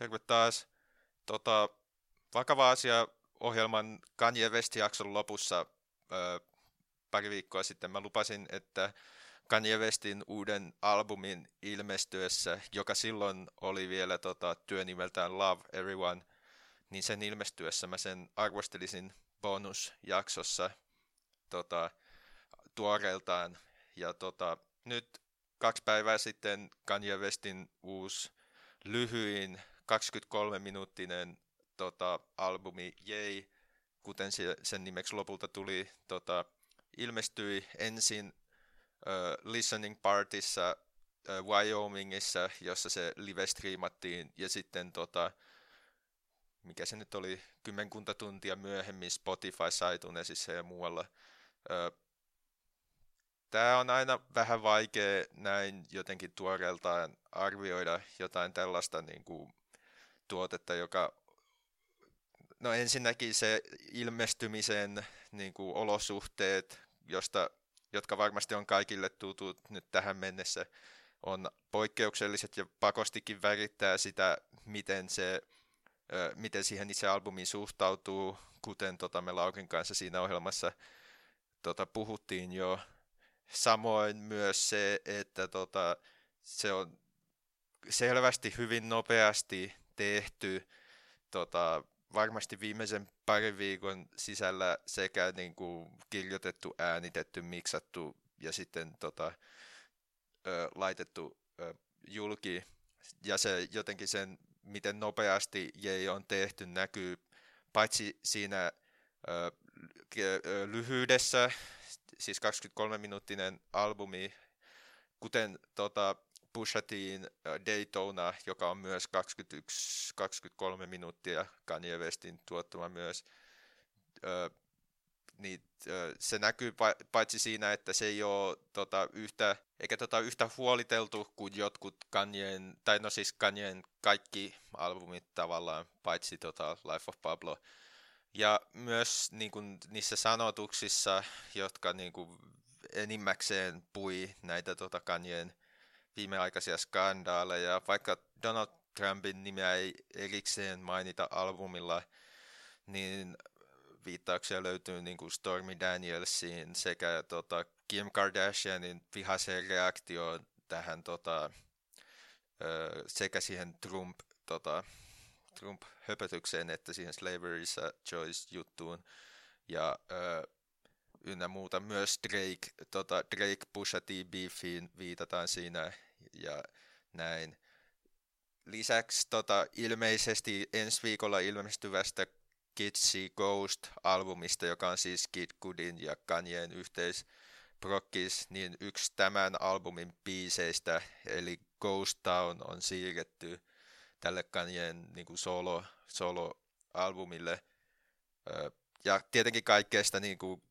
Terve 0.00 0.18
taas. 0.18 0.68
Tota, 1.26 1.68
vakava 2.34 2.70
asia 2.70 3.08
ohjelman 3.40 4.00
Kanye 4.16 4.48
West-jakson 4.48 5.14
lopussa 5.14 5.66
ö, 6.12 6.40
pari 7.10 7.30
viikkoa 7.30 7.62
sitten 7.62 7.90
mä 7.90 8.00
lupasin, 8.00 8.46
että 8.50 8.92
Kanye 9.48 9.78
Westin 9.78 10.24
uuden 10.26 10.74
albumin 10.82 11.48
ilmestyessä, 11.62 12.60
joka 12.72 12.94
silloin 12.94 13.46
oli 13.60 13.88
vielä 13.88 14.18
tota, 14.18 14.54
työnimeltään 14.54 15.38
Love 15.38 15.62
Everyone, 15.72 16.22
niin 16.90 17.02
sen 17.02 17.22
ilmestyessä 17.22 17.86
mä 17.86 17.98
sen 17.98 18.30
arvostelisin 18.36 19.12
bonusjaksossa 19.42 20.70
tota, 21.50 21.90
tuoreeltaan. 22.74 23.58
Ja 23.96 24.14
tota, 24.14 24.56
nyt 24.84 25.22
kaksi 25.58 25.82
päivää 25.84 26.18
sitten 26.18 26.70
Kanye 26.84 27.16
Westin 27.16 27.70
uusi 27.82 28.30
lyhyin 28.84 29.60
23-minuuttinen 29.90 31.38
tota, 31.76 32.20
albumi 32.36 32.92
Yay, 33.08 33.44
kuten 34.02 34.32
se, 34.32 34.56
sen 34.62 34.84
nimeksi 34.84 35.14
lopulta 35.14 35.48
tuli, 35.48 35.90
tota, 36.08 36.44
ilmestyi 36.96 37.66
ensin 37.78 38.26
uh, 38.26 39.52
Listening 39.52 40.02
Partissa 40.02 40.76
uh, 41.28 41.46
Wyomingissa, 41.46 42.50
jossa 42.60 42.88
se 42.88 43.12
live-striimattiin, 43.16 44.32
ja 44.36 44.48
sitten 44.48 44.92
tota, 44.92 45.30
mikä 46.62 46.86
se 46.86 46.96
nyt 46.96 47.14
oli, 47.14 47.40
kymmenkunta 47.62 48.14
tuntia 48.14 48.56
myöhemmin 48.56 49.10
Spotify, 49.10 49.64
iTunesissa 49.94 50.52
ja 50.52 50.62
muualla. 50.62 51.04
Uh, 51.70 52.00
Tämä 53.50 53.78
on 53.78 53.90
aina 53.90 54.20
vähän 54.34 54.62
vaikea 54.62 55.24
näin 55.34 55.86
jotenkin 55.92 56.32
tuoreeltaan 56.32 57.16
arvioida 57.32 58.00
jotain 58.18 58.52
tällaista 58.52 59.02
niin 59.02 59.24
kuin, 59.24 59.52
tuotetta, 60.30 60.74
joka 60.74 61.12
no 62.60 62.72
ensinnäkin 62.72 63.34
se 63.34 63.62
ilmestymisen 63.92 65.06
niin 65.32 65.54
kuin, 65.54 65.76
olosuhteet, 65.76 66.80
josta, 67.06 67.50
jotka 67.92 68.18
varmasti 68.18 68.54
on 68.54 68.66
kaikille 68.66 69.08
tutut 69.08 69.58
nyt 69.70 69.84
tähän 69.90 70.16
mennessä, 70.16 70.66
on 71.22 71.50
poikkeukselliset 71.70 72.56
ja 72.56 72.66
pakostikin 72.80 73.42
värittää 73.42 73.98
sitä, 73.98 74.38
miten, 74.64 75.08
se, 75.08 75.42
miten 76.34 76.64
siihen 76.64 76.90
itse 76.90 77.06
albumiin 77.06 77.46
suhtautuu, 77.46 78.38
kuten 78.62 78.98
tota, 78.98 79.22
me 79.22 79.32
Laurin 79.32 79.68
kanssa 79.68 79.94
siinä 79.94 80.20
ohjelmassa 80.20 80.72
tota, 81.62 81.86
puhuttiin 81.86 82.52
jo. 82.52 82.78
Samoin 83.52 84.16
myös 84.16 84.68
se, 84.68 85.00
että 85.04 85.48
tota, 85.48 85.96
se 86.42 86.72
on 86.72 86.98
selvästi 87.88 88.54
hyvin 88.58 88.88
nopeasti 88.88 89.79
tehty, 90.00 90.68
tota, 91.30 91.84
varmasti 92.14 92.60
viimeisen 92.60 93.10
parin 93.26 93.58
viikon 93.58 94.08
sisällä 94.16 94.78
sekä 94.86 95.32
niin 95.36 95.54
kuin 95.54 95.90
kirjoitettu, 96.10 96.74
äänitetty, 96.78 97.42
miksattu 97.42 98.16
ja 98.38 98.52
sitten 98.52 98.96
tota, 99.00 99.32
ö, 100.46 100.68
laitettu 100.74 101.38
ö, 101.60 101.74
julki. 102.08 102.62
Ja 103.24 103.38
se 103.38 103.68
jotenkin 103.72 104.08
sen, 104.08 104.38
miten 104.62 105.00
nopeasti 105.00 105.70
Jei 105.74 106.08
on 106.08 106.24
tehty, 106.24 106.66
näkyy 106.66 107.16
paitsi 107.72 108.18
siinä 108.24 108.72
ö, 109.28 109.52
lyhyydessä, 110.66 111.50
siis 112.18 112.40
23-minuuttinen 112.40 113.60
albumi, 113.72 114.32
kuten 115.20 115.58
tota, 115.74 116.16
Pusha 116.52 116.82
T:in 116.82 117.26
Daytona, 117.66 118.34
joka 118.46 118.70
on 118.70 118.78
myös 118.78 119.08
21-23 120.82 120.86
minuuttia 120.86 121.46
Kanye 121.64 121.98
Westin 121.98 122.40
tuottama 122.46 122.88
myös, 122.88 123.24
ö, 124.24 124.50
niin 125.38 125.62
ö, 125.86 126.14
se 126.18 126.38
näkyy 126.38 126.74
paitsi 127.12 127.38
siinä, 127.38 127.72
että 127.72 127.92
se 127.92 128.04
ei 128.06 128.22
ole 128.22 128.56
tota, 128.72 129.08
yhtä, 129.12 129.56
eikä 129.80 129.96
tota, 129.96 130.20
yhtä 130.20 130.50
huoliteltu 130.56 131.32
kuin 131.36 131.56
jotkut 131.56 131.96
Kanyeen, 132.10 132.76
tai 132.84 132.98
no 132.98 133.10
siis 133.10 133.32
Kanyeen 133.32 133.82
kaikki 134.00 134.56
albumit 134.76 135.24
tavallaan, 135.34 135.86
paitsi 136.02 136.38
tota, 136.38 136.76
Life 136.84 137.04
of 137.06 137.16
Pablo, 137.22 137.58
ja 138.34 138.60
myös 138.72 139.32
niin 139.32 139.50
kuin, 139.50 139.78
niissä 139.88 140.16
sanotuksissa, 140.16 141.24
jotka 141.54 141.92
niin 141.92 142.12
kuin, 142.12 142.38
enimmäkseen 142.92 143.82
pui 143.92 144.34
näitä 144.42 144.74
tota, 144.74 145.00
Kanyeen 145.00 145.52
viimeaikaisia 146.16 146.76
skandaaleja, 146.76 147.82
vaikka 147.88 148.16
Donald 148.42 148.68
Trumpin 148.94 149.42
nimeä 149.42 149.74
ei 149.74 149.94
erikseen 150.14 150.80
mainita 150.80 151.28
albumilla, 151.30 152.02
niin 152.86 153.36
viittauksia 154.04 154.62
löytyy 154.62 155.02
niin 155.02 155.16
kuin 155.16 155.30
Stormy 155.30 155.80
Danielsiin 155.80 156.74
sekä 156.74 157.24
tota, 157.28 157.64
Kim 157.88 158.10
Kardashianin 158.10 159.02
vihaiseen 159.14 159.66
reaktioon 159.66 160.46
tähän 160.68 161.02
tota, 161.02 161.50
sekä 163.06 163.40
siihen 163.40 163.78
Trump 163.80 164.18
tota, 164.46 164.84
Trump-höpötykseen 165.58 166.70
että 166.70 166.92
siihen 166.92 167.14
Slavery's 167.14 167.92
Choice-juttuun. 168.06 169.04
Ja 169.68 169.98
ö, 170.10 170.46
ynnä 171.24 171.48
muuta 171.48 171.80
myös 171.80 172.18
Drake, 172.28 172.86
tota, 172.90 173.24
Drake 173.36 173.66
Pusha 173.72 174.00
T 174.00 174.10
beefiin 174.30 174.90
viitataan 174.98 175.48
siinä 175.48 175.92
ja 176.32 176.62
näin. 177.12 177.56
Lisäksi 178.66 179.26
tota, 179.30 179.66
ilmeisesti 179.76 180.68
ensi 180.72 181.02
viikolla 181.02 181.38
ilmestyvästä 181.38 182.26
Kid 182.74 182.96
See 182.96 183.28
Ghost-albumista, 183.28 184.66
joka 184.66 184.88
on 184.88 184.98
siis 184.98 185.28
Kid 185.32 185.50
Goodin 185.60 186.02
ja 186.02 186.16
Kanyeen 186.26 186.72
yhteis 186.72 187.26
Brockis, 187.80 188.46
niin 188.50 188.76
yksi 188.80 189.12
tämän 189.16 189.60
albumin 189.60 190.12
biiseistä, 190.24 191.02
eli 191.26 191.60
Ghost 191.80 192.18
Town, 192.22 192.58
on 192.68 192.82
siirretty 192.82 193.60
tälle 194.20 194.42
Kanyeen 194.42 195.08
niin 195.14 195.26
kuin 195.26 195.38
solo, 195.38 195.84
solo-albumille. 196.08 197.62
Ja 199.04 199.20
tietenkin 199.30 199.64
kaikkeesta 199.64 200.20
niin 200.20 200.38
kuin, 200.38 200.62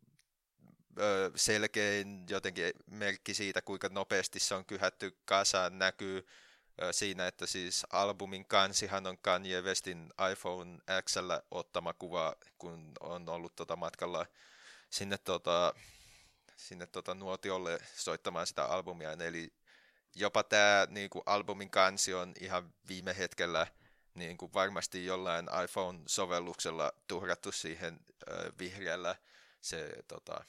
selkein 1.36 2.26
jotenkin 2.30 2.74
merkki 2.92 3.34
siitä, 3.34 3.62
kuinka 3.62 3.90
nopeasti 3.92 4.40
se 4.40 4.56
on 4.56 4.66
kyhätty 4.66 5.18
kasaan, 5.26 5.80
näkyy 5.80 6.28
siinä, 6.92 7.28
että 7.28 7.46
siis 7.46 7.86
albumin 7.90 8.46
kansihan 8.46 9.08
on 9.08 9.18
Kanye 9.18 9.62
Westin 9.62 10.14
iPhone 10.32 10.78
X 11.06 11.16
ottama 11.52 11.94
kuva, 11.94 12.36
kun 12.58 12.92
on 13.00 13.30
ollut 13.30 13.56
tota 13.56 13.76
matkalla 13.76 14.26
sinne, 14.90 15.18
tota, 15.18 15.74
sinne 16.56 16.88
tota 16.88 17.16
nuotiolle 17.16 17.80
soittamaan 17.96 18.48
sitä 18.48 18.66
albumia. 18.66 19.12
Eli 19.12 19.54
jopa 20.16 20.44
tämä 20.44 20.88
niin 20.90 21.10
kuin 21.10 21.24
albumin 21.26 21.70
kansi 21.70 22.14
on 22.14 22.34
ihan 22.40 22.74
viime 22.88 23.18
hetkellä 23.18 23.68
niin 24.14 24.38
kuin 24.38 24.54
varmasti 24.54 25.06
jollain 25.06 25.46
iPhone-sovelluksella 25.64 26.92
tuhrattu 27.08 27.52
siihen 27.52 28.00
ö, 28.30 28.52
vihreällä 28.60 29.16
se 29.62 29.90
tota, 30.08 30.44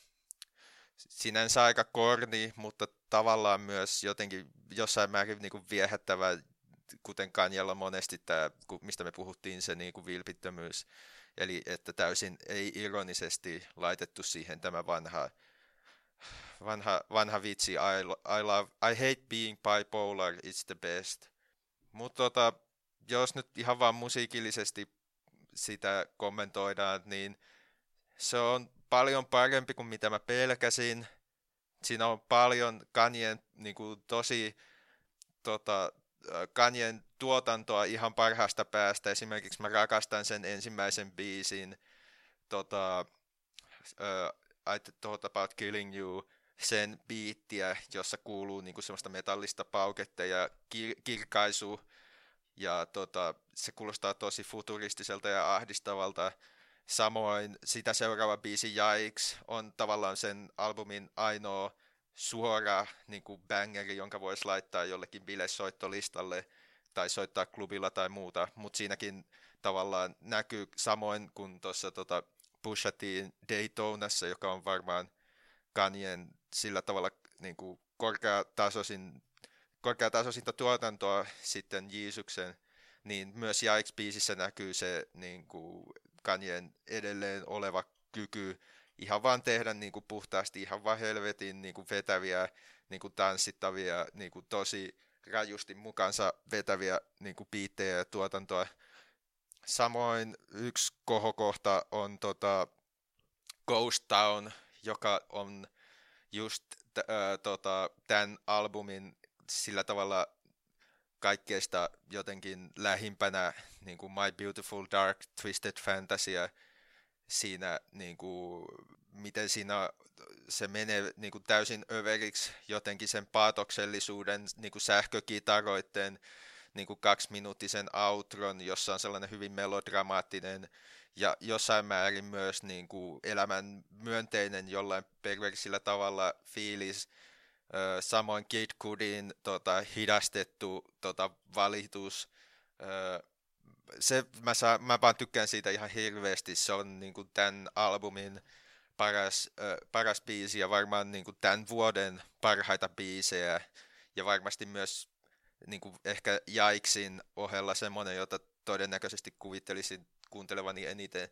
sinänsä 1.08 1.64
aika 1.64 1.84
korni, 1.84 2.52
mutta 2.56 2.86
tavallaan 3.10 3.60
myös 3.60 4.04
jotenkin 4.04 4.50
jossain 4.70 5.10
määrin 5.10 5.38
niin 5.38 5.50
kuin 5.50 5.64
viehättävä, 5.70 6.38
kuten 7.02 7.32
Kanjalla 7.32 7.74
monesti 7.74 8.18
tämä, 8.18 8.50
mistä 8.80 9.04
me 9.04 9.12
puhuttiin, 9.12 9.62
se 9.62 9.74
niin 9.74 9.92
kuin 9.92 10.06
vilpittömyys. 10.06 10.86
Eli 11.36 11.62
että 11.66 11.92
täysin 11.92 12.36
ei 12.48 12.72
ironisesti 12.74 13.66
laitettu 13.76 14.22
siihen 14.22 14.60
tämä 14.60 14.86
vanha 14.86 15.30
vanha, 16.64 17.00
vanha 17.10 17.42
vitsi, 17.42 17.72
I, 17.72 18.00
I, 18.38 18.42
love, 18.42 18.70
I 18.82 18.94
hate 18.94 19.22
being 19.28 19.58
bipolar, 19.62 20.34
it's 20.34 20.64
the 20.66 20.74
best. 20.74 21.28
Mutta 21.92 22.16
tota, 22.16 22.52
jos 23.08 23.34
nyt 23.34 23.58
ihan 23.58 23.78
vaan 23.78 23.94
musiikillisesti 23.94 24.88
sitä 25.54 26.06
kommentoidaan, 26.16 27.02
niin 27.04 27.38
se 28.20 28.38
on 28.38 28.70
paljon 28.90 29.26
parempi 29.26 29.74
kuin 29.74 29.86
mitä 29.86 30.10
mä 30.10 30.18
pelkäsin. 30.18 31.06
Siinä 31.82 32.06
on 32.06 32.20
paljon 32.20 32.86
Kanyen 32.92 33.42
niin 33.54 33.74
kuin, 33.74 34.02
tosi 34.06 34.56
tota, 35.42 35.92
Kanyen 36.52 37.04
tuotantoa 37.18 37.84
ihan 37.84 38.14
parhaasta 38.14 38.64
päästä. 38.64 39.10
Esimerkiksi 39.10 39.62
mä 39.62 39.68
rakastan 39.68 40.24
sen 40.24 40.44
ensimmäisen 40.44 41.12
biisin 41.12 41.76
tota, 42.48 43.06
uh, 44.00 44.74
I 44.74 44.92
Thought 45.00 45.24
About 45.24 45.54
Killing 45.54 45.96
You 45.96 46.28
sen 46.58 46.98
biittiä, 47.08 47.76
jossa 47.94 48.16
kuuluu 48.16 48.60
niinku 48.60 48.82
semmoista 48.82 49.08
metallista 49.08 49.64
pauketta 49.64 50.24
ja 50.24 50.50
kir- 50.74 51.00
kirkaisu. 51.04 51.80
Ja 52.56 52.86
tota, 52.86 53.34
se 53.54 53.72
kuulostaa 53.72 54.14
tosi 54.14 54.44
futuristiselta 54.44 55.28
ja 55.28 55.56
ahdistavalta. 55.56 56.32
Samoin 56.86 57.58
sitä 57.64 57.92
seuraava 57.92 58.36
biisi 58.36 58.74
Yikes 58.76 59.36
on 59.48 59.72
tavallaan 59.76 60.16
sen 60.16 60.50
albumin 60.56 61.10
ainoa 61.16 61.70
suora 62.14 62.86
niin 63.06 63.22
kuin 63.22 63.42
bangeri, 63.48 63.96
jonka 63.96 64.20
voisi 64.20 64.44
laittaa 64.44 64.84
jollekin 64.84 65.26
bilesoittolistalle. 65.26 66.46
tai 66.94 67.08
soittaa 67.08 67.46
klubilla 67.46 67.90
tai 67.90 68.08
muuta, 68.08 68.48
mutta 68.54 68.76
siinäkin 68.76 69.24
tavallaan 69.62 70.16
näkyy 70.20 70.68
samoin 70.76 71.30
kuin 71.34 71.60
tuossa 71.60 71.90
tota 71.90 72.22
Pusha 72.62 72.92
T:in 72.92 73.32
Daytonassa, 73.48 74.26
joka 74.26 74.52
on 74.52 74.64
varmaan 74.64 75.10
Kanyen 75.72 76.28
sillä 76.54 76.82
tavalla 76.82 77.10
niin 77.38 77.56
kuin 77.56 77.80
korkeatasoisin, 77.96 79.22
korkeatasoisinta 79.80 80.52
tuotantoa 80.52 81.26
sitten 81.42 81.88
Jeesuksen, 81.90 82.56
niin 83.04 83.32
myös 83.34 83.62
Yikes-biisissä 83.62 84.34
näkyy 84.34 84.74
se 84.74 85.06
niin 85.14 85.46
kuin 85.46 85.86
Kanyen 86.22 86.74
edelleen 86.86 87.42
oleva 87.46 87.84
kyky 88.12 88.60
ihan 88.98 89.22
vaan 89.22 89.42
tehdä 89.42 89.74
niin 89.74 89.92
kuin 89.92 90.04
puhtaasti, 90.08 90.62
ihan 90.62 90.84
vaan 90.84 90.98
helvetin 90.98 91.62
niin 91.62 91.74
kuin 91.74 91.86
vetäviä, 91.90 92.48
niin 92.88 93.00
kuin 93.00 93.12
tanssittavia, 93.12 94.06
niin 94.12 94.30
kuin 94.30 94.46
tosi 94.48 94.98
rajusti 95.26 95.74
mukansa 95.74 96.34
vetäviä 96.50 97.00
niin 97.20 97.36
kuin 97.36 97.48
biittejä 97.50 97.96
ja 97.96 98.04
tuotantoa. 98.04 98.66
Samoin 99.66 100.36
yksi 100.48 100.92
kohokohta 101.04 101.86
on 101.90 102.18
tota 102.18 102.66
Ghost 103.66 104.04
Town, 104.08 104.50
joka 104.82 105.20
on 105.28 105.66
just 106.32 106.64
äh, 106.98 107.04
tota, 107.42 107.90
tämän 108.06 108.38
albumin 108.46 109.16
sillä 109.50 109.84
tavalla 109.84 110.26
kaikkeista 111.20 111.90
jotenkin 112.10 112.70
lähimpänä 112.76 113.52
niin 113.84 113.98
kuin 113.98 114.12
My 114.12 114.32
Beautiful 114.36 114.86
Dark 114.90 115.18
Twisted 115.42 115.80
Fantasy 115.80 116.32
siinä, 117.28 117.80
niin 117.92 118.16
kuin, 118.16 118.64
miten 119.12 119.48
siinä 119.48 119.90
se 120.48 120.68
menee 120.68 121.12
niin 121.16 121.30
kuin 121.30 121.44
täysin 121.44 121.84
överiksi 121.92 122.52
jotenkin 122.68 123.08
sen 123.08 123.26
paatoksellisuuden 123.26 124.46
niin 124.56 124.72
kuin 124.72 124.82
sähkökitaroiden 124.82 126.18
niin 126.74 126.86
kuin 126.86 127.00
kaksiminuuttisen 127.00 127.96
outron, 127.96 128.60
jossa 128.60 128.92
on 128.92 129.00
sellainen 129.00 129.30
hyvin 129.30 129.52
melodramaattinen 129.52 130.68
ja 131.16 131.36
jossain 131.40 131.86
määrin 131.86 132.24
myös 132.24 132.62
niin 132.62 132.88
kuin 132.88 133.20
elämän 133.24 133.84
myönteinen 133.90 134.68
jollain 134.68 135.04
perversillä 135.22 135.80
tavalla 135.80 136.34
fiilis. 136.44 137.08
Samoin 138.00 138.46
Kid 138.48 138.70
Cudin 138.82 139.34
tota, 139.42 139.82
hidastettu 139.96 140.84
tota, 141.00 141.30
valitus. 141.54 142.28
Se, 144.00 144.24
mä, 144.40 144.54
saa, 144.54 144.78
mä 144.78 144.98
vaan 145.00 145.16
tykkään 145.16 145.48
siitä 145.48 145.70
ihan 145.70 145.90
hirveästi. 145.90 146.56
Se 146.56 146.72
on 146.72 147.00
niin 147.00 147.14
kuin 147.14 147.30
tämän 147.34 147.68
albumin 147.74 148.40
paras, 148.96 149.50
paras 149.92 150.20
biisi 150.20 150.58
ja 150.58 150.70
varmaan 150.70 151.12
niin 151.12 151.24
kuin 151.24 151.36
tämän 151.40 151.68
vuoden 151.68 152.22
parhaita 152.40 152.88
biisejä. 152.88 153.60
Ja 154.16 154.24
varmasti 154.24 154.66
myös 154.66 155.08
niin 155.66 155.80
kuin 155.80 155.96
ehkä 156.04 156.40
Jaiksin 156.46 157.22
ohella 157.36 157.74
semmoinen, 157.74 158.16
jota 158.16 158.38
todennäköisesti 158.64 159.34
kuvittelisin 159.38 160.06
kuuntelevani 160.30 160.86
eniten. 160.86 161.28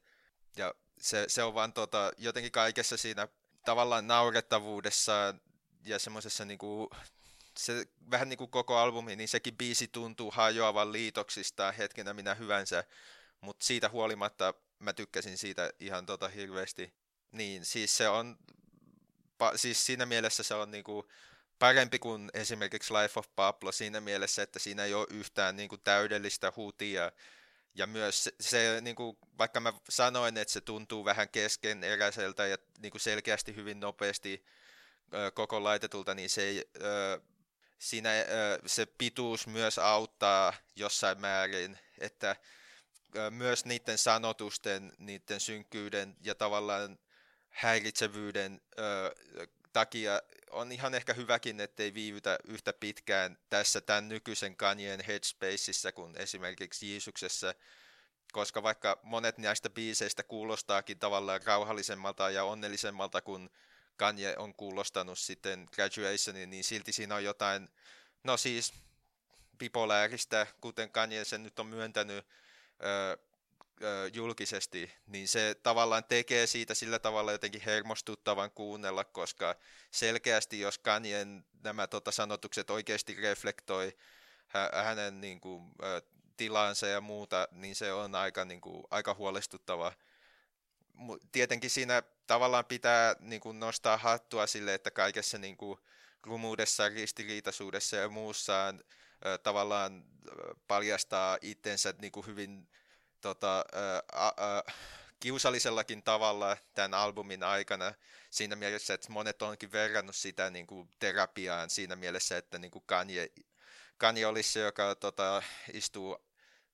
Ja 0.56 0.74
se, 1.00 1.24
se 1.28 1.42
on 1.42 1.54
vaan 1.54 1.72
tota, 1.72 2.12
jotenkin 2.16 2.52
kaikessa 2.52 2.96
siinä 2.96 3.28
tavallaan 3.64 4.06
naurettavuudessa 4.06 5.34
ja 5.88 5.98
semmoisessa 5.98 6.44
niinku, 6.44 6.90
se 7.58 7.86
vähän 8.10 8.28
niin 8.28 8.38
kuin 8.38 8.50
koko 8.50 8.76
albumi, 8.76 9.16
niin 9.16 9.28
sekin 9.28 9.56
biisi 9.56 9.88
tuntuu 9.88 10.30
hajoavan 10.30 10.92
liitoksista 10.92 11.72
hetkenä 11.72 12.14
minä 12.14 12.34
hyvänsä, 12.34 12.84
mutta 13.40 13.66
siitä 13.66 13.88
huolimatta 13.88 14.54
mä 14.78 14.92
tykkäsin 14.92 15.38
siitä 15.38 15.72
ihan 15.80 16.06
tota 16.06 16.28
hirveästi. 16.28 16.94
Niin, 17.32 17.64
siis 17.64 17.96
se 17.96 18.08
on, 18.08 18.38
pa, 19.38 19.56
siis 19.56 19.86
siinä 19.86 20.06
mielessä 20.06 20.42
se 20.42 20.54
on 20.54 20.70
niinku 20.70 21.08
parempi 21.58 21.98
kuin 21.98 22.30
esimerkiksi 22.34 22.94
Life 22.94 23.20
of 23.20 23.26
Pablo 23.36 23.72
siinä 23.72 24.00
mielessä, 24.00 24.42
että 24.42 24.58
siinä 24.58 24.84
ei 24.84 24.94
ole 24.94 25.06
yhtään 25.10 25.56
niinku 25.56 25.78
täydellistä 25.78 26.52
hutia 26.56 27.12
ja 27.74 27.86
myös 27.86 28.24
se, 28.24 28.32
se 28.40 28.78
niin 28.80 28.96
kuin, 28.96 29.18
vaikka 29.38 29.60
mä 29.60 29.72
sanoin, 29.88 30.36
että 30.36 30.52
se 30.52 30.60
tuntuu 30.60 31.04
vähän 31.04 31.28
keskeneräiseltä 31.28 32.46
ja 32.46 32.56
niin 32.78 32.90
kuin 32.90 33.00
selkeästi 33.00 33.56
hyvin 33.56 33.80
nopeasti 33.80 34.44
koko 35.34 35.64
laitetulta, 35.64 36.14
niin 36.14 36.30
se 36.30 36.66
siinä 37.78 38.10
se 38.66 38.86
pituus 38.86 39.46
myös 39.46 39.78
auttaa 39.78 40.52
jossain 40.76 41.20
määrin, 41.20 41.78
että 41.98 42.36
myös 43.30 43.64
niiden 43.64 43.98
sanotusten, 43.98 44.92
niiden 44.98 45.40
synkkyyden 45.40 46.16
ja 46.20 46.34
tavallaan 46.34 46.98
häiritsevyyden 47.48 48.60
takia 49.72 50.22
on 50.50 50.72
ihan 50.72 50.94
ehkä 50.94 51.14
hyväkin, 51.14 51.60
ettei 51.60 51.94
viivytä 51.94 52.38
yhtä 52.44 52.72
pitkään 52.72 53.38
tässä 53.48 53.80
tämän 53.80 54.08
nykyisen 54.08 54.56
Kanyen 54.56 55.00
headspaceissa 55.00 55.92
kuin 55.92 56.16
esimerkiksi 56.18 56.90
Jeesuksessa, 56.90 57.54
koska 58.32 58.62
vaikka 58.62 59.00
monet 59.02 59.38
näistä 59.38 59.70
biiseistä 59.70 60.22
kuulostaakin 60.22 60.98
tavallaan 60.98 61.40
rauhallisemmalta 61.44 62.30
ja 62.30 62.44
onnellisemmalta 62.44 63.20
kuin 63.20 63.50
Kanye 63.98 64.34
on 64.38 64.54
kuulostanut 64.54 65.18
sitten 65.18 65.68
Graduationin, 65.72 66.50
niin 66.50 66.64
silti 66.64 66.92
siinä 66.92 67.14
on 67.14 67.24
jotain, 67.24 67.68
no 68.24 68.36
siis 68.36 68.72
bipolääristä, 69.58 70.46
kuten 70.60 70.90
Kanye 70.90 71.24
sen 71.24 71.42
nyt 71.42 71.58
on 71.58 71.66
myöntänyt, 71.66 72.26
öö, 72.84 73.16
julkisesti, 74.12 74.92
niin 75.06 75.28
se 75.28 75.56
tavallaan 75.62 76.04
tekee 76.04 76.46
siitä 76.46 76.74
sillä 76.74 76.98
tavalla 76.98 77.32
jotenkin 77.32 77.60
hermostuttavan 77.60 78.50
kuunnella, 78.50 79.04
koska 79.04 79.56
selkeästi 79.90 80.60
jos 80.60 80.78
Kanyen 80.78 81.44
nämä 81.62 81.86
tota, 81.86 82.12
sanotukset 82.12 82.70
oikeasti 82.70 83.14
reflektoi 83.14 83.96
hänen 84.84 85.20
niin 85.20 85.40
kuin, 85.40 85.72
tilansa 86.36 86.86
ja 86.86 87.00
muuta, 87.00 87.48
niin 87.52 87.76
se 87.76 87.92
on 87.92 88.14
aika, 88.14 88.44
niin 88.44 88.60
kuin, 88.60 88.84
aika 88.90 89.14
huolestuttava. 89.14 89.92
Tietenkin 91.32 91.70
siinä 91.70 92.02
tavallaan 92.26 92.64
pitää 92.64 93.16
niin 93.20 93.40
kuin, 93.40 93.60
nostaa 93.60 93.96
hattua 93.96 94.46
sille, 94.46 94.74
että 94.74 94.90
kaikessa 94.90 95.38
niin 95.38 95.56
kuin, 95.56 95.78
rumuudessa, 96.22 96.88
ristiriitaisuudessa 96.88 97.96
ja 97.96 98.08
muussaan 98.08 98.80
tavallaan 99.42 100.04
paljastaa 100.66 101.38
itsensä 101.42 101.94
niin 101.98 102.12
kuin 102.12 102.26
hyvin 102.26 102.68
tota, 103.20 103.64
ä, 104.14 104.26
ä, 104.26 104.62
kiusallisellakin 105.20 106.02
tavalla 106.02 106.56
tämän 106.74 106.94
albumin 106.94 107.42
aikana. 107.42 107.94
Siinä 108.30 108.56
mielessä, 108.56 108.94
että 108.94 109.12
monet 109.12 109.42
onkin 109.42 109.72
verrannut 109.72 110.16
sitä 110.16 110.50
niin 110.50 110.66
kuin 110.66 110.88
terapiaan 110.98 111.70
siinä 111.70 111.96
mielessä, 111.96 112.36
että 112.36 112.58
niin 112.58 112.70
kuin 112.70 112.84
Kanye, 112.86 113.28
Kanye 113.98 114.26
olisi 114.26 114.52
se, 114.52 114.60
joka 114.60 114.94
tota, 114.94 115.42
istuu 115.72 116.18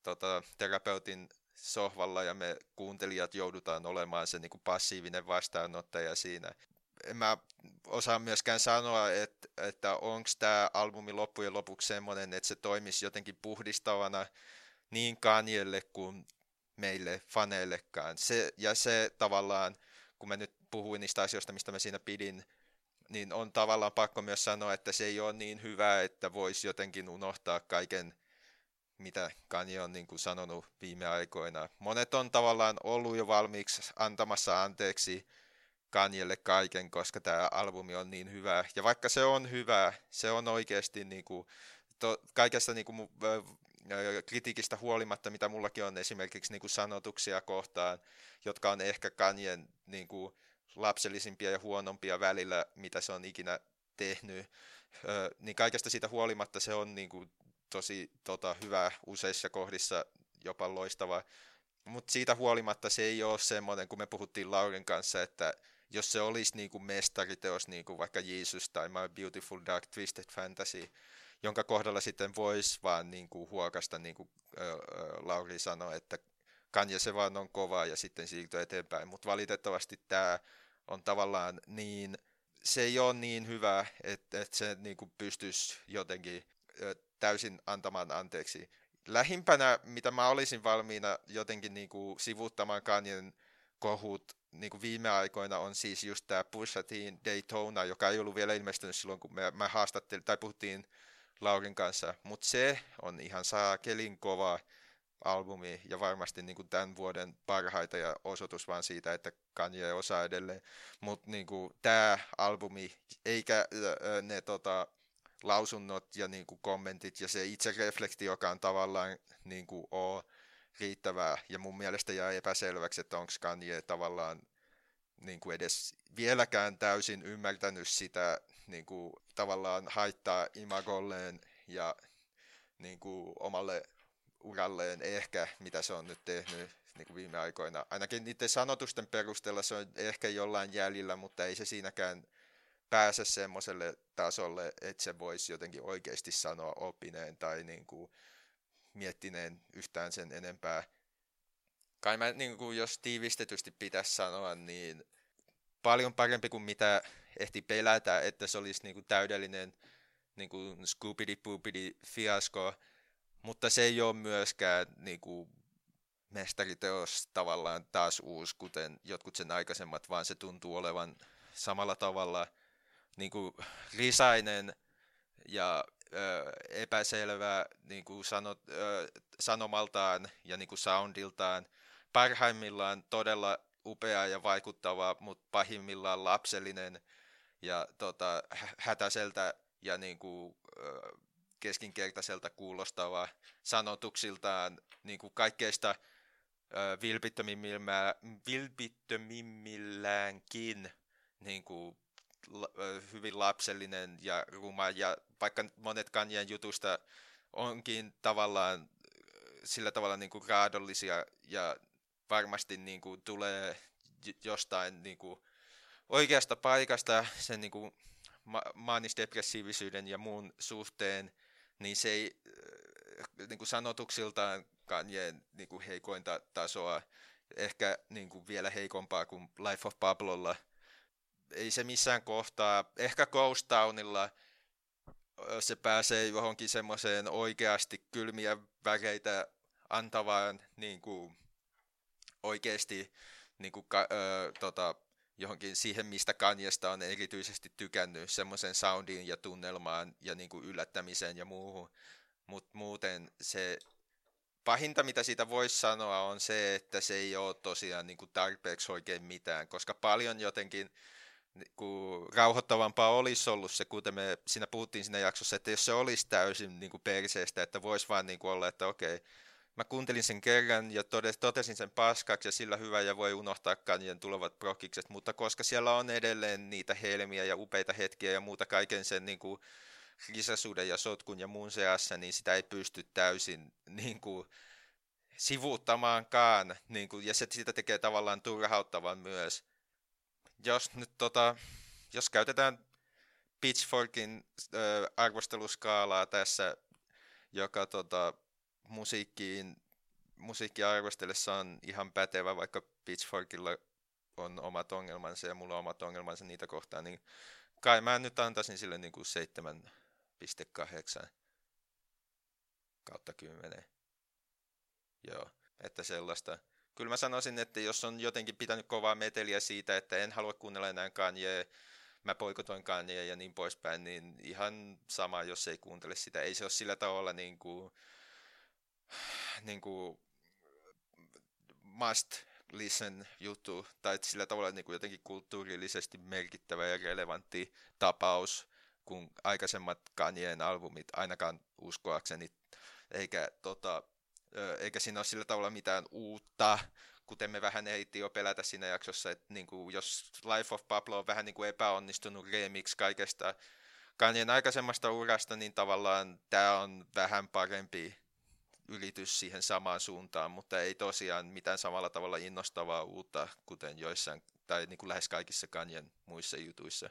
tota, 0.03 0.43
terapeutin 0.59 1.29
sohvalla 1.55 2.23
ja 2.23 2.35
me 2.35 2.57
kuuntelijat 2.77 3.35
joudutaan 3.35 3.87
olemaan 3.87 4.27
se 4.27 4.39
niin 4.39 4.51
kuin 4.51 4.61
passiivinen 4.65 5.27
vastaanottaja 5.27 6.15
siinä. 6.15 6.51
En 7.05 7.17
mä 7.17 7.37
osaa 7.87 8.19
myöskään 8.19 8.61
sanoa, 8.61 9.11
että, 9.13 9.49
että 9.57 9.97
onko 9.97 10.31
tämä 10.39 10.71
albumi 10.75 11.13
loppujen 11.13 11.53
lopuksi 11.53 11.89
semmoinen, 11.89 12.33
että 12.33 12.49
se 12.49 12.57
toimisi 12.57 13.07
jotenkin 13.07 13.39
puhdistavana 13.43 14.27
niin 14.91 15.17
Kanyelle 15.21 15.83
kuin 15.93 16.27
meille 16.77 17.23
faneillekaan. 17.27 18.19
Se, 18.19 18.53
ja 18.59 18.75
se 18.75 19.11
tavallaan, 19.19 19.77
kun 20.19 20.29
mä 20.29 20.37
nyt 20.37 20.55
puhuin 20.71 21.01
niistä 21.01 21.23
asioista, 21.23 21.53
mistä 21.53 21.73
mä 21.73 21.79
siinä 21.79 21.99
pidin, 21.99 22.45
niin 23.09 23.33
on 23.33 23.53
tavallaan 23.53 23.93
pakko 23.93 24.23
myös 24.23 24.45
sanoa, 24.45 24.73
että 24.73 24.93
se 24.93 25.05
ei 25.05 25.21
ole 25.21 25.33
niin 25.33 25.63
hyvä, 25.63 26.03
että 26.03 26.33
voisi 26.33 26.67
jotenkin 26.67 27.09
unohtaa 27.09 27.61
kaiken, 27.61 28.15
mitä 28.99 29.31
Kanye 29.49 29.81
on 29.81 29.93
niin 29.93 30.07
kuin 30.07 30.19
sanonut 30.19 30.67
viime 30.81 31.07
aikoina. 31.07 31.69
Monet 31.79 32.15
on 32.15 32.31
tavallaan 32.31 32.77
ollut 32.85 33.17
jo 33.17 33.27
valmiiksi 33.27 33.93
antamassa 33.97 34.63
anteeksi 34.63 35.27
Kanyelle 35.91 36.37
kaiken, 36.37 36.91
koska 36.91 37.21
tämä 37.21 37.49
albumi 37.53 37.95
on 37.95 38.11
niin 38.11 38.33
hyvä. 38.33 38.65
Ja 38.77 38.83
vaikka 38.83 39.09
se 39.09 39.25
on 39.25 39.51
hyvä, 39.51 39.93
se 40.11 40.31
on 40.31 40.49
oikeasti 40.49 41.05
niin 41.05 41.25
kuin, 41.25 41.47
to, 41.99 42.19
kaikesta 42.35 42.75
niin 42.75 42.85
kuin, 42.85 43.09
kritiikistä 44.27 44.77
huolimatta, 44.77 45.31
mitä 45.31 45.49
mullakin 45.49 45.85
on 45.85 45.99
esimerkiksi 45.99 46.53
niin 46.53 46.61
kuin 46.61 46.71
sanotuksia 46.71 47.41
kohtaan, 47.41 47.99
jotka 48.45 48.71
on 48.71 48.81
ehkä 48.81 49.11
Kanyen 49.11 49.69
niin 49.87 50.09
kuin 50.09 50.35
lapsellisimpia 50.77 51.51
ja 51.51 51.59
huonompia 51.63 52.21
välillä, 52.21 52.67
mitä 52.77 53.01
se 53.01 53.13
on 53.13 53.25
ikinä 53.25 53.61
tehnyt, 53.97 54.51
niin 55.41 55.57
kaikesta 55.57 55.91
siitä 55.91 56.09
huolimatta 56.09 56.61
se 56.61 56.75
on 56.75 56.95
niin 56.95 57.09
kuin 57.09 57.31
tosi 57.75 58.11
tota, 58.25 58.57
hyvä 58.63 58.93
useissa 59.07 59.51
kohdissa, 59.51 60.05
jopa 60.45 60.75
loistava. 60.75 61.25
Mutta 61.85 62.13
siitä 62.13 62.35
huolimatta 62.35 62.91
se 62.91 63.03
ei 63.03 63.23
ole 63.23 63.39
semmoinen, 63.39 63.89
kun 63.89 63.99
me 63.99 64.07
puhuttiin 64.07 64.51
Laurin 64.51 64.85
kanssa, 64.85 65.23
että 65.23 65.55
jos 65.91 66.13
se 66.13 66.21
olisi 66.21 66.57
niin 66.57 66.71
kuin 66.71 66.85
mestariteos, 66.85 67.69
niin 67.69 67.85
kuin 67.85 67.99
vaikka 67.99 68.21
Jesus 68.21 68.69
tai 68.69 68.89
My 68.89 69.09
Beautiful 69.15 69.61
Dark 69.67 69.87
Twisted 69.87 70.25
Fantasy, 70.33 70.91
jonka 71.43 71.65
kohdalla 71.65 72.01
sitten 72.01 72.37
voisi 72.37 72.79
vaan 72.83 73.11
niin 73.11 73.29
kuin 73.29 73.51
huokasta, 73.51 73.99
niin 73.99 74.15
kuin 74.15 74.29
Lauri 75.23 75.59
sanoi, 75.59 75.97
että 75.97 76.19
Kanye 76.71 76.99
se 76.99 77.15
vaan 77.15 77.37
on 77.37 77.49
kova 77.49 77.87
ja 77.87 77.97
sitten 77.97 78.29
siirtyy 78.29 78.61
eteenpäin. 78.61 79.09
Mutta 79.09 79.29
valitettavasti 79.29 80.01
tämä 80.09 80.39
on 80.89 81.03
tavallaan 81.03 81.61
niin, 81.67 82.19
se 82.65 82.83
ei 82.83 82.99
ole 82.99 83.15
niin 83.15 83.47
hyvä, 83.47 83.87
että, 84.03 84.41
että 84.41 84.57
se 84.57 84.77
niin 84.81 84.97
kuin 84.97 85.13
pystyisi 85.19 85.79
jotenkin 85.89 86.45
täysin 87.25 87.61
antamaan 87.67 88.13
anteeksi 88.13 88.71
lähimpänä, 89.09 89.79
mitä 89.85 90.11
mä 90.11 90.29
olisin 90.29 90.63
valmiina 90.65 91.19
jotenkin 91.27 91.75
niin 91.75 91.89
kuin 91.89 92.21
sivuuttamaan 92.21 92.83
Kanyen 92.83 93.35
kohut 93.79 94.37
niin 94.53 94.71
kuin 94.71 94.81
viime 94.81 95.11
aikoina 95.11 95.59
on 95.59 95.75
siis 95.75 96.05
just 96.05 96.27
tämä 96.27 96.45
Pusha 96.45 96.83
Teen 96.83 97.21
Daytona, 97.25 97.85
joka 97.85 98.09
ei 98.09 98.19
ollut 98.19 98.35
vielä 98.35 98.55
ilmestynyt 98.55 98.97
silloin, 98.97 99.21
kun 99.21 99.31
mä 99.53 99.69
haastattelin 99.69 100.25
tai 100.25 100.37
puhuttiin 100.37 100.87
Laurin 101.41 101.75
kanssa, 101.75 102.15
mutta 102.23 102.47
se 102.47 102.81
on 103.03 103.21
ihan 103.21 103.45
saakelin 103.45 104.19
kova 104.19 104.59
albumi 105.25 105.81
ja 105.85 106.01
varmasti 106.01 106.43
niin 106.43 106.57
kuin 106.57 106.69
tämän 106.69 106.97
vuoden 106.97 107.37
parhaita 107.47 107.97
ja 107.97 108.17
osoitus 108.25 108.69
vaan 108.69 108.83
siitä, 108.83 109.15
että 109.15 109.33
Kanye 109.55 109.93
osaa 109.93 110.25
edelleen. 110.25 110.63
Mutta 111.01 111.31
niin 111.31 111.47
tämä 111.83 112.19
albumi, 112.39 112.99
eikä 113.25 113.69
ne 114.23 114.41
tota, 114.41 114.87
lausunnot 115.45 116.17
ja 116.17 116.29
niin 116.29 116.47
kuin 116.47 116.59
kommentit 116.63 117.21
ja 117.21 117.29
se 117.29 117.45
itse 117.45 117.73
reflekti, 117.73 118.25
joka 118.25 118.51
on 118.51 118.61
tavallaan 118.61 119.19
niin 119.45 119.67
kuin, 119.67 119.87
ole 119.91 120.25
riittävää. 120.81 121.39
Ja 121.49 121.59
mun 121.59 121.79
mielestä 121.79 122.13
jää 122.13 122.33
epäselväksi, 122.33 123.01
että 123.01 123.19
onko 123.19 123.33
Kanye 123.41 123.83
tavallaan 123.83 124.43
niin 125.21 125.41
kuin 125.41 125.55
edes 125.55 125.95
vieläkään 126.17 126.79
täysin 126.79 127.23
ymmärtänyt 127.23 127.89
sitä 127.89 128.41
niin 128.67 128.87
kuin, 128.87 129.13
tavallaan 129.35 129.85
haittaa 129.91 130.49
imagolleen 130.55 131.41
ja 131.67 131.97
niin 132.79 132.99
kuin, 132.99 133.33
omalle 133.39 133.83
uralleen 134.43 135.03
ehkä, 135.03 135.49
mitä 135.59 135.83
se 135.83 135.93
on 135.93 136.07
nyt 136.07 136.25
tehnyt 136.25 136.71
niin 136.97 137.07
kuin 137.07 137.15
viime 137.15 137.39
aikoina. 137.39 137.87
Ainakin 137.91 138.25
niiden 138.25 138.49
sanotusten 138.49 139.07
perusteella 139.07 139.63
se 139.63 139.75
on 139.75 139.87
ehkä 139.97 140.29
jollain 140.29 140.73
jäljellä, 140.73 141.17
mutta 141.17 141.47
ei 141.47 141.55
se 141.55 141.65
siinäkään 141.65 142.27
pääse 142.91 143.25
semmoiselle 143.25 143.95
tasolle, 144.17 144.73
että 144.81 145.03
se 145.03 145.19
voisi 145.19 145.53
jotenkin 145.53 145.83
oikeasti 145.83 146.33
sanoa 146.33 146.73
oppineen 146.77 147.37
tai 147.37 147.65
niin 147.65 147.87
kuin 147.87 148.11
miettineen 148.95 149.61
yhtään 149.73 150.13
sen 150.13 150.33
enempää. 150.33 150.83
Kai 152.01 152.17
mä, 152.17 152.33
niin 152.33 152.59
kuin, 152.59 152.77
jos 152.77 152.99
tiivistetysti 152.99 153.71
pitäisi 153.71 154.15
sanoa, 154.15 154.55
niin 154.55 155.05
paljon 155.83 156.15
parempi 156.15 156.49
kuin 156.49 156.63
mitä 156.63 157.03
ehti 157.39 157.63
pelätä, 157.63 158.21
että 158.21 158.47
se 158.47 158.59
olisi 158.59 158.83
niin 158.83 158.95
kuin 158.95 159.07
täydellinen 159.07 159.75
niin 160.37 160.49
kuin 160.49 160.79
fiasko, 162.07 162.75
mutta 163.43 163.71
se 163.71 163.83
ei 163.83 164.01
ole 164.01 164.13
myöskään 164.13 164.87
niin 164.97 165.21
kuin 165.21 165.49
mestariteos 166.31 167.29
tavallaan 167.35 167.85
taas 167.93 168.21
uusi, 168.25 168.57
kuten 168.59 169.01
jotkut 169.05 169.37
sen 169.37 169.51
aikaisemmat, 169.51 170.09
vaan 170.09 170.25
se 170.25 170.35
tuntuu 170.35 170.77
olevan 170.77 171.17
samalla 171.55 171.97
tavalla 171.97 172.47
niin 173.17 173.31
kuin 173.31 173.55
risainen 173.97 174.75
ja 175.49 175.85
ö, 176.13 176.53
epäselvä 176.69 177.67
niin 177.85 178.05
kuin 178.05 178.25
sanot, 178.25 178.61
ö, 178.71 179.09
sanomaltaan 179.41 180.29
ja 180.45 180.57
niin 180.57 180.69
kuin 180.69 180.79
soundiltaan. 180.79 181.67
Parhaimmillaan 182.13 183.05
todella 183.11 183.59
upea 183.87 184.27
ja 184.27 184.43
vaikuttava, 184.43 185.17
mutta 185.21 185.45
pahimmillaan 185.51 186.25
lapsellinen 186.25 187.01
ja 187.63 187.89
tota, 187.99 188.43
hätäiseltä 188.79 189.55
ja 189.83 189.99
niin 189.99 190.19
kuin, 190.19 190.57
ö, 190.77 191.01
keskinkertaiselta 191.61 192.51
kuulostava 192.51 193.29
sanotuksiltaan 193.63 194.81
niin 195.03 195.19
kuin 195.19 195.33
kaikkeista 195.35 195.95
ö, 196.75 196.99
vilpittömimmilläänkin 198.47 200.91
niin 201.41 201.65
kuin, 201.65 201.97
hyvin 203.13 203.39
lapsellinen 203.39 204.19
ja 204.23 204.45
ruma, 204.49 204.91
ja 204.91 205.17
vaikka 205.41 205.65
monet 205.77 206.11
Kanyen 206.11 206.49
jutusta 206.49 206.99
onkin 207.53 208.15
tavallaan 208.23 208.91
sillä 209.65 209.91
tavalla 209.91 210.17
niin 210.17 210.31
kuin 210.31 210.49
raadollisia 210.49 211.27
ja 211.49 211.77
varmasti 212.31 212.77
niin 212.77 213.01
kuin 213.01 213.23
tulee 213.23 213.77
jostain 214.45 215.03
niin 215.03 215.19
kuin 215.19 215.41
oikeasta 216.09 216.57
paikasta 216.57 217.27
sen 217.39 217.61
niin 217.61 217.71
kuin 217.71 217.93
ma- 218.45 218.63
maanisdepressiivisyyden 218.75 220.09
ja 220.09 220.19
muun 220.19 220.53
suhteen, 220.59 221.33
niin 221.79 221.97
se 221.97 222.09
ei 222.09 222.37
niin 223.49 223.59
kuin 223.59 223.69
sanotuksiltaan 223.69 224.65
Kanyeen 224.85 225.45
niin 225.53 225.69
kuin 225.69 225.83
heikointa 225.83 226.41
tasoa, 226.55 227.03
ehkä 227.57 227.99
niin 228.09 228.29
kuin 228.29 228.47
vielä 228.47 228.71
heikompaa 228.71 229.27
kuin 229.27 229.49
Life 229.59 229.89
of 229.89 230.01
Pablolla– 230.01 230.57
ei 231.57 231.71
se 231.71 231.85
missään 231.85 232.23
kohtaa, 232.23 232.85
ehkä 232.97 233.27
Ghost 233.27 233.69
Townilla 233.69 234.31
se 235.61 235.77
pääsee 235.77 236.27
johonkin 236.27 236.69
semmoiseen 236.69 237.29
oikeasti 237.29 238.05
kylmiä 238.13 238.57
väreitä 238.85 239.47
antavaan 239.91 240.61
niin 240.77 241.01
kuin, 241.01 241.37
oikeasti 242.43 243.13
niin 243.59 243.73
kuin, 243.73 243.87
ö, 243.95 244.53
tota, 244.61 244.95
johonkin 245.39 245.77
siihen, 245.77 246.07
mistä 246.07 246.35
Kanjesta 246.35 246.91
on 246.91 247.03
erityisesti 247.03 247.73
tykännyt, 247.77 248.31
semmoisen 248.31 248.75
soundiin 248.75 249.27
ja 249.27 249.37
tunnelmaan 249.37 250.17
ja 250.21 250.35
niin 250.35 250.49
kuin 250.49 250.65
yllättämiseen 250.65 251.37
ja 251.37 251.45
muuhun. 251.45 251.91
Mutta 252.47 252.71
muuten 252.73 253.31
se 253.41 253.79
pahinta, 254.65 255.03
mitä 255.03 255.23
siitä 255.23 255.49
voisi 255.49 255.79
sanoa, 255.79 256.21
on 256.21 256.41
se, 256.41 256.75
että 256.75 257.01
se 257.01 257.15
ei 257.15 257.37
ole 257.37 257.55
tosiaan 257.55 258.07
niin 258.07 258.17
kuin 258.17 258.31
tarpeeksi 258.33 258.93
oikein 258.93 259.23
mitään, 259.23 259.69
koska 259.69 259.95
paljon 259.95 260.41
jotenkin 260.41 260.91
niin 261.55 262.35
rauhoittavampaa 262.35 263.11
olisi 263.11 263.51
ollut 263.51 263.71
se, 263.71 263.85
kuten 263.85 264.15
me 264.15 264.39
siinä 264.47 264.67
puhuttiin 264.67 265.05
siinä 265.05 265.19
jaksossa, 265.19 265.57
että 265.57 265.71
jos 265.71 265.85
se 265.85 265.93
olisi 265.93 266.27
täysin 266.29 266.81
niin 266.81 266.91
kuin 266.91 267.01
perseestä, 267.01 267.63
että 267.63 267.83
voisi 267.83 268.09
vaan 268.09 268.27
niin 268.27 268.39
kuin 268.39 268.51
olla, 268.51 268.69
että 268.69 268.87
okei, 268.87 269.21
mä 269.77 269.85
kuuntelin 269.85 270.23
sen 270.23 270.41
kerran 270.41 270.91
ja 270.91 271.05
totesin 271.41 271.77
sen 271.77 271.91
paskaksi 271.91 272.49
ja 272.49 272.53
sillä 272.53 272.77
hyvä 272.77 273.01
ja 273.01 273.17
voi 273.17 273.33
unohtaa 273.33 273.77
kanjen 273.77 274.21
tulevat 274.21 274.59
prokikset, 274.59 275.09
mutta 275.09 275.33
koska 275.33 275.65
siellä 275.65 275.95
on 275.95 276.11
edelleen 276.11 276.71
niitä 276.71 276.95
helmiä 276.95 277.45
ja 277.45 277.57
upeita 277.57 277.93
hetkiä 277.93 278.33
ja 278.33 278.41
muuta 278.41 278.67
kaiken 278.67 279.05
sen 279.05 279.25
niin 279.25 279.39
kuin 279.39 279.61
risasuuden 280.29 280.89
ja 280.89 280.97
sotkun 280.97 281.41
ja 281.41 281.47
muun 281.47 281.71
seassa, 281.71 282.17
niin 282.17 282.33
sitä 282.33 282.55
ei 282.55 282.63
pysty 282.63 283.03
täysin 283.15 283.73
niin 283.87 284.21
kuin, 284.21 284.49
sivuuttamaankaan, 285.37 286.77
niin 286.89 287.09
kuin, 287.09 287.27
ja 287.27 287.35
se 287.35 287.47
sitä 287.51 287.73
tekee 287.73 287.99
tavallaan 287.99 288.43
turhauttavan 288.43 289.19
myös 289.19 289.65
jos 290.65 290.95
nyt 290.95 291.11
tota, 291.19 291.57
jos 292.13 292.31
käytetään 292.31 292.79
Pitchforkin 293.61 294.45
äh, 294.75 294.81
arvosteluskaalaa 295.17 296.27
tässä, 296.27 296.77
joka 297.53 297.87
tota, 297.87 298.35
musiikkiin, 298.89 299.83
musiikkiarvostellessa 300.37 301.55
on 301.55 301.79
ihan 301.83 302.13
pätevä, 302.13 302.57
vaikka 302.57 302.83
Pitchforkilla 303.05 303.71
on 304.37 304.61
omat 304.61 304.93
ongelmansa 304.93 305.47
ja 305.47 305.55
mulla 305.55 305.75
on 305.75 305.81
omat 305.81 306.03
ongelmansa 306.03 306.45
niitä 306.45 306.67
kohtaan, 306.67 307.05
niin 307.05 307.21
kai 307.81 308.01
mä 308.01 308.19
nyt 308.19 308.39
antaisin 308.39 308.79
sille 308.79 308.99
niin 308.99 309.13
kuin 309.13 309.27
7,8 311.23 311.27
kautta 313.05 313.33
10. 313.33 313.85
Joo, 315.29 315.51
että 315.81 316.03
sellaista 316.03 316.59
kyllä 316.95 317.09
mä 317.09 317.17
sanoisin, 317.17 317.59
että 317.59 317.81
jos 317.81 318.05
on 318.05 318.21
jotenkin 318.21 318.57
pitänyt 318.57 318.87
kovaa 318.87 319.15
meteliä 319.15 319.61
siitä, 319.61 319.97
että 319.97 320.17
en 320.17 320.33
halua 320.33 320.53
kuunnella 320.53 320.89
enää 320.89 321.11
Kanye, 321.11 321.67
mä 322.25 322.35
poikotoin 322.35 322.85
Kanye 322.85 323.27
ja 323.27 323.37
niin 323.37 323.55
poispäin, 323.55 324.05
niin 324.05 324.37
ihan 324.43 324.99
sama, 325.09 325.43
jos 325.43 325.69
ei 325.69 325.79
kuuntele 325.79 326.17
sitä. 326.17 326.43
Ei 326.43 326.55
se 326.55 326.65
ole 326.65 326.71
sillä 326.71 326.97
tavalla 326.97 327.33
niin 327.33 327.59
kuin, 327.59 327.93
niin 329.63 329.81
kuin 329.81 330.19
must 331.83 332.29
listen 332.73 333.29
juttu, 333.41 333.87
tai 334.03 334.19
sillä 334.23 334.47
tavalla 334.47 334.71
niin 334.71 334.85
kuin 334.85 334.95
jotenkin 334.95 335.21
kulttuurillisesti 335.25 336.19
merkittävä 336.19 336.87
ja 336.87 336.97
relevantti 336.97 337.75
tapaus, 337.99 338.69
kuin 339.05 339.31
aikaisemmat 339.45 339.99
Kanyeen 340.15 340.63
albumit, 340.63 341.07
ainakaan 341.13 341.61
uskoakseni, 341.81 342.51
eikä 343.11 343.49
tota, 343.63 344.03
eikä 344.79 345.01
siinä 345.01 345.19
ole 345.21 345.25
sillä 345.25 345.45
tavalla 345.45 345.71
mitään 345.71 346.05
uutta, 346.11 346.79
kuten 347.27 347.51
me 347.51 347.61
vähän 347.61 347.87
ehti 347.87 348.19
jo 348.19 348.31
pelätä 348.31 348.63
siinä 348.63 348.87
jaksossa, 348.87 349.31
että 349.31 349.45
niin 349.49 349.67
kuin, 349.67 349.95
jos 349.95 350.33
Life 350.45 350.75
of 350.75 350.89
Pablo 350.89 351.19
on 351.19 351.27
vähän 351.27 351.45
niin 351.45 351.55
kuin 351.55 351.69
epäonnistunut 351.69 352.47
remix 352.53 352.95
kaikesta 352.95 353.55
Kanyen 354.17 354.51
aikaisemmasta 354.51 355.11
urasta, 355.11 355.57
niin 355.57 355.75
tavallaan 355.75 356.41
tämä 356.51 356.81
on 356.81 357.07
vähän 357.15 357.49
parempi 357.49 358.19
ylitys 358.89 359.41
siihen 359.41 359.63
samaan 359.63 360.01
suuntaan, 360.01 360.51
mutta 360.51 360.81
ei 360.81 360.95
tosiaan 360.95 361.47
mitään 361.47 361.79
samalla 361.79 362.11
tavalla 362.11 362.37
innostavaa 362.37 363.03
uutta, 363.03 363.49
kuten 363.67 363.99
joissain, 363.99 364.43
tai 364.67 364.87
niin 364.87 364.99
kuin 364.99 365.09
lähes 365.09 365.29
kaikissa 365.29 365.67
Kanyen 365.67 366.11
muissa 366.27 366.57
jutuissa. 366.57 367.11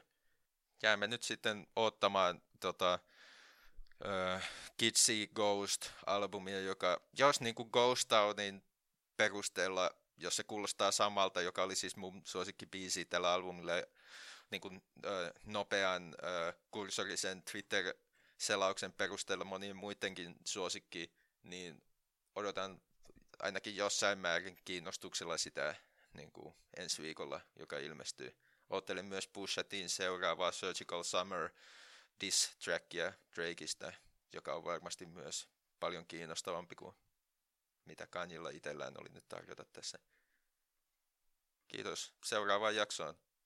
Jäämme 0.82 1.06
nyt 1.06 1.22
sitten 1.22 1.66
ottamaan 1.76 2.42
tota, 2.60 2.98
uh, 4.00 4.42
Kitsy 4.76 5.26
Ghost-albumia, 5.26 6.60
joka 6.60 7.00
jos 7.12 7.40
niin 7.40 7.54
kuin 7.54 7.68
Ghost 7.72 8.08
Townin 8.08 8.62
perusteella, 9.16 9.90
jos 10.16 10.36
se 10.36 10.44
kuulostaa 10.44 10.90
samalta, 10.90 11.40
joka 11.40 11.62
oli 11.62 11.76
siis 11.76 11.96
mun 11.96 12.22
suosikkibiisi 12.24 13.04
tällä 13.04 13.32
albumilla, 13.32 13.72
niin 14.50 14.60
kuin, 14.60 14.76
uh, 14.76 15.40
nopean 15.44 16.08
uh, 16.08 16.60
kursorisen 16.70 17.42
Twitter-selauksen 17.42 18.92
perusteella 18.92 19.44
monien 19.44 19.76
muidenkin 19.76 20.36
suosikki 20.44 21.12
niin 21.42 21.82
odotan 22.34 22.80
ainakin 23.38 23.76
jossain 23.76 24.18
määrin 24.18 24.58
kiinnostuksella 24.64 25.38
sitä 25.38 25.74
niin 26.12 26.32
kuin 26.32 26.54
ensi 26.76 27.02
viikolla, 27.02 27.40
joka 27.56 27.78
ilmestyy. 27.78 28.36
Ottelen 28.70 29.04
myös 29.04 29.28
Pusha 29.28 29.64
Tin 29.64 29.88
seuraavaa 29.88 30.52
Surgical 30.52 31.02
Summer 31.02 31.50
diss 32.20 32.56
trackia 32.64 33.12
Drakeista, 33.36 33.92
joka 34.32 34.54
on 34.54 34.64
varmasti 34.64 35.06
myös 35.06 35.48
paljon 35.80 36.06
kiinnostavampi 36.06 36.74
kuin 36.74 36.94
mitä 37.84 38.06
Kanjilla 38.06 38.50
itsellään 38.50 38.94
oli 39.00 39.08
nyt 39.08 39.28
tarjota 39.28 39.64
tässä. 39.72 39.98
Kiitos 41.68 42.14
seuraavaan 42.24 42.76
jaksoon. 42.76 43.14